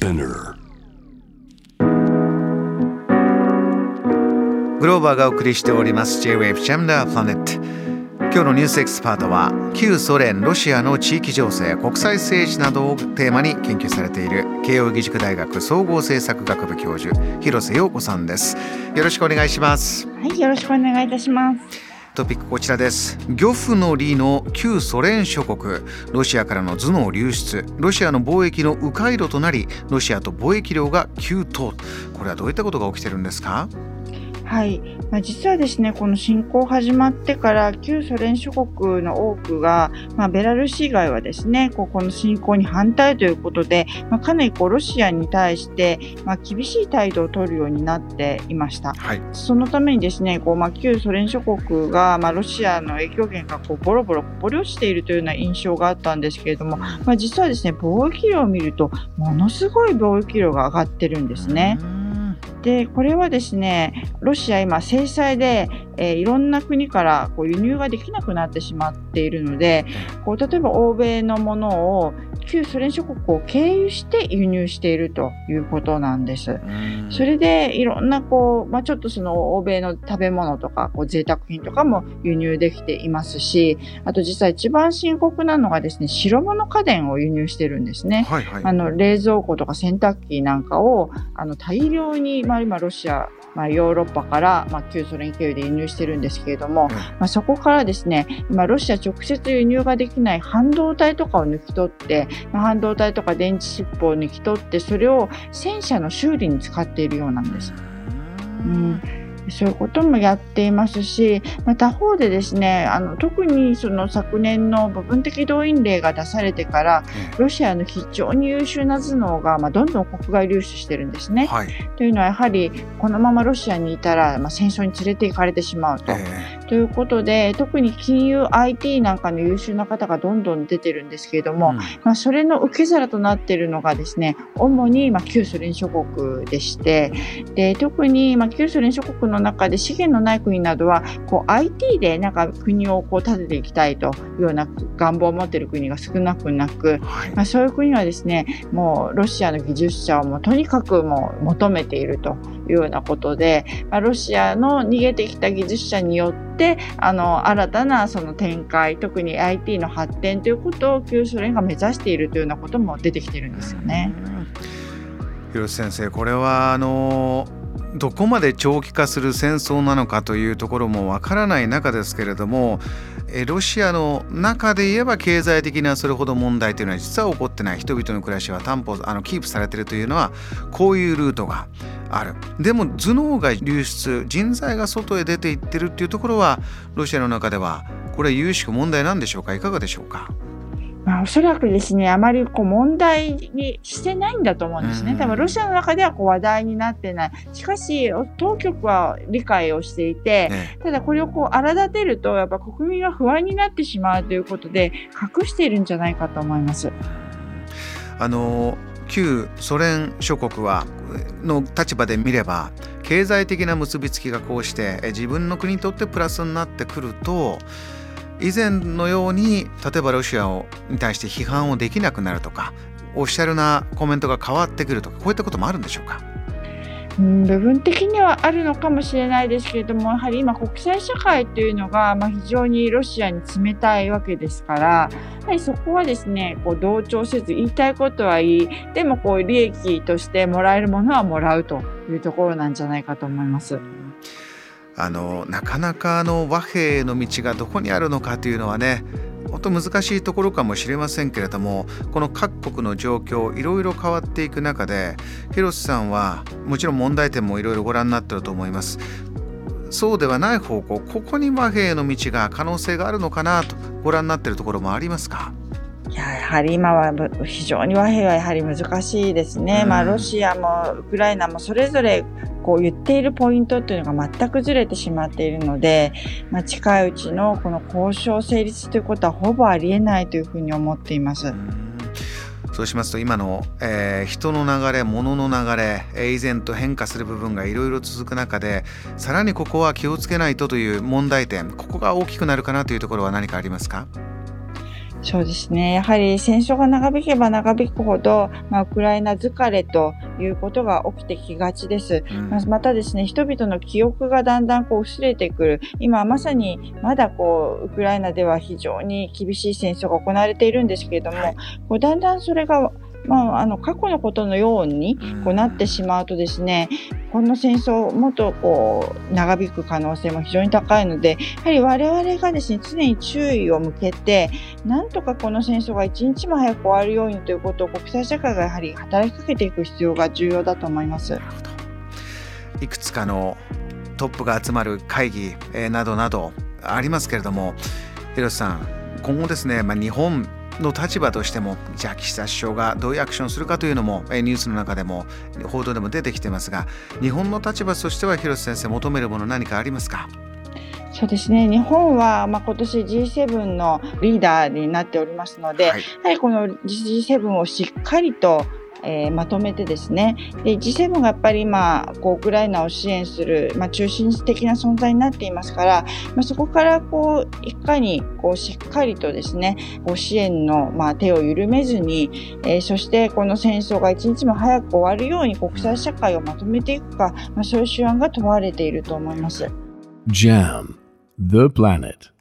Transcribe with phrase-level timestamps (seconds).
[0.00, 0.54] Spinner.
[4.80, 6.22] グローバーがお送りしております。
[6.22, 7.62] J-Wave Jam the Planet
[8.18, 18.56] 今日のニュースエキスパートは旧ソ連ロシアの地域情勢国際政治などをテーマに研究されている慶應義塾大学総合政策学部教授広瀬陽子さんです。
[18.96, 20.08] よろしくお願いします。
[20.08, 21.89] はい、よろしくお願いいたします。
[22.20, 23.18] トピックこちらです。
[23.30, 25.82] 漁夫の利の旧ソ連諸国。
[26.12, 27.64] ロシアからの頭脳流出。
[27.78, 31.72] ロシアの貿易の迂回路となりロシアと貿易量が急騰。
[32.12, 33.70] これはどういったことが起きてるんですか？
[34.50, 34.80] はい、
[35.12, 48.92] まあ、実はですね、この侵攻始まってから、旧ソ連諸国の多くが、まあ、ベラルーシ以外はですね、こうこの侵攻に反対ということで、まあ、かなりこうロシアに対して、まあ、厳しい態度を取るようになっていました。
[48.92, 61.78] はいそのためにですね、こうまあ、旧ソ連諸国が、まあ、ロシアの影響源がこうボロボロこぼれ落ちているというような印象があったんですけれども、まあ、実はですね、貿易量を見ると、ものすごい貿易量が上がってるんですね。
[61.80, 61.99] うーん
[62.62, 69.86] でこれはですねロシア今制裁で、えーいろんな国からこう輸入ができなくなってしまっているので
[70.24, 72.12] こう例えば欧米のものを
[72.50, 76.50] 旧ソ連諸国を経由して輸入しているということなんです。
[76.50, 88.26] うんそれでいろんなこう、まあ、ちょっとその欧米の食べ物とかこう贅沢品とかも輸入できていますしあと実は一番深刻なのがですね白物家電を輸入してるんですね。
[88.28, 96.96] はいはいあの冷蔵庫とか洗濯機なんかをあの大量に、まあ、今ロシア、まあ、ヨーロッパから、まあ、旧ソ連経由で輸入してるんですけれども、うん。
[96.96, 107.72] まあ、そこからですね今ロシア直接輸入ができない半導体とかを抜き取って、まあ、半導体とか電池チップを抜き取ってそれを戦車の修理に使っているようなんです。
[108.66, 117.04] うんそういうこともやっていますし、まあ、他方でですねあの特にその昨年の部分的動員令が出されてから
[117.38, 121.46] ロシアの非常に優秀な頭脳が、まあ、どんどん国外流出してるんですね。
[121.46, 126.12] はいというのはやはりこのままロシアにいたら、まあ、戦争に連れて行かれてしまうと。
[126.12, 131.76] えということで特に金融 IT なんかの優秀な方がどんどん出てるんですけれども、ーうん。
[131.78, 137.12] まあ、それの受け皿となっているのがですね主にまあ旧ソ連諸国でして
[137.56, 147.30] で特にまあ旧ソ連諸国の中で資源のない国などはこう IT でなんか国をこう立てていきたいというような願望を持っている国が少なくなく、はい。
[147.34, 152.36] まあ、そういう国はですねもうロシアの技術者をもうとにかくもう求めていると
[152.68, 164.12] いうようなことで、まあ、ロシアの逃げてきた技術者によってあの新たなその展開特に IT の発展ということを旧ソ連が目指しているというようなことも出てきてるんですよね。
[165.52, 167.48] 広瀬先生これはあの
[167.94, 172.78] どこまで長期化する戦争なのかというところもわからない中ですけれども
[173.46, 177.78] ロシアの中で言えば経済的なそれほど問題というのは実は起こってない。
[177.78, 180.32] 人々の暮らしは担保あのキープされてるというのは
[180.70, 181.68] こういうルートが
[182.10, 182.34] ある。
[182.58, 186.58] でも頭脳が流出人材が外へ出ていってるっていうところは
[186.94, 187.84] ロシアの中では
[188.16, 189.54] これは有しく問題なんでしょうか？
[189.54, 190.28] いかがでしょうか？
[191.04, 195.12] まあ、おそらくですね、あまりこう問題にしてないんだと思うんですね。
[195.12, 197.30] うん多分ロシアの中ではこう話題になってない。
[197.52, 204.92] しかし、当局は理解をしていて、ねただこれをこう荒立てると、やっぱ国民が不安になってしまうということで、
[205.38, 206.90] 隠しているんじゃないかと思います。
[208.18, 208.76] あの
[209.08, 210.84] 旧ソ連諸国は
[211.42, 212.70] の立場で見れば
[213.02, 217.58] 経済的な結びつきがこうしてえ自分の国にとってプラスになってくると
[218.40, 222.72] 以前のように例えばロシアをに対して批判をできなくなるとか
[223.14, 226.20] オフィシャルなコメントが変わってくるとかこういったこともあるんでしょうか？
[227.18, 235.10] 部分的にはあるのかもしれないですけれども、やはり今国際社会というのが、ま、非常にロシアに冷たいわけですから、や
[235.46, 243.78] はりそこはですね、こう同調せず言いたいことは言い、でもこう利益としてもらえるものはもらうというところなんじゃないかと思います。
[245.04, 249.04] あのなかなかあの和平の道がどこにあるのかというのはね
[249.50, 255.16] 本当難しいところかもしれませんけれどもこの各国の状況いろいろ変わっていく中で
[255.52, 258.98] 広瀬さんはもちろん問題点もいろいろご覧になってると思います。
[259.90, 263.74] そうではない方向ここに和平の道が可能性があるのかなと
[264.04, 265.52] ご覧になってるところもありますか？
[266.08, 269.80] いややはり今はぶ非常に和平はやはり難しいですね。
[269.82, 269.88] うん。
[269.88, 272.24] まあロシアもウクライナもそれぞれ
[272.60, 276.12] こう言っているポイントっていうのが全くずれてしまっているので、
[276.50, 281.52] まあ、近いうちのこの交渉成立ということはほぼありえないというふうに思っています。
[282.72, 288.84] そうしますと今の、えー人の流れ物の流れ、えー以前と変化する部分がいろいろ続く中で
[289.16, 294.06] さらにここは気をつけないとという問題点ここが大きくなるかなというところは何かありますか？
[295.22, 295.94] そうですね。
[295.94, 302.24] やはり戦争が長引けば長引くほど、まあ、ウクライナ疲れということが起きてきがちです。
[302.30, 305.80] うん、またですね、人々の記憶がだんだんこう薄れてくる。
[305.98, 311.56] 今まさにまだこう、ウクライナでは非常に厳しい戦争が行われているんですけれども、はい、
[311.88, 312.90] こうだんだんそれが
[313.26, 316.88] まあ、あの過去のことのようにこうなってしまうとですね、
[317.32, 324.50] この戦争もっとこう長引く可能性も非常に高いのでやはり我々がですね常に注意を向けて
[324.84, 331.38] なんとかこの戦争が一日も早く終わるようにということを国際社会がやはり働きかけていく必要が重要だと思います。
[332.80, 333.56] いくつかの
[334.16, 335.54] トップが集まる会議、
[335.90, 337.74] などなどありますけれども
[338.34, 338.86] 広瀬さん
[339.22, 340.48] 今後ですね、まあ、日本
[340.80, 345.26] の立場としてもじゃあ岸田首相がどういうアクションするかというのもニュースの中でも
[345.64, 346.86] 報道でも出てきてますが
[347.20, 350.28] 日本の立場としては広瀬先生求めるもの何かありますか？
[351.12, 351.68] そうですね。
[351.68, 358.64] 日本は、まあ、今年 G7 のリーダーになっておりますので、はい、やはりこの G7 をしっかりと
[359.02, 360.36] えー、まとめてですね。
[360.64, 379.70] で G7 がやっぱり今こうウクライナを支援する、まあ、中心的な存在になっていますから、まあ、そこからこういかにこうしっかりとですねご支援の、まあ、手を緩めずに、えー、そしてこの戦争が一日も早く終わるように国際社会をまとめていくか、まあ、そういう手腕が問われていると思います。
[380.28, 380.94] JAM
[381.38, 382.39] The Planet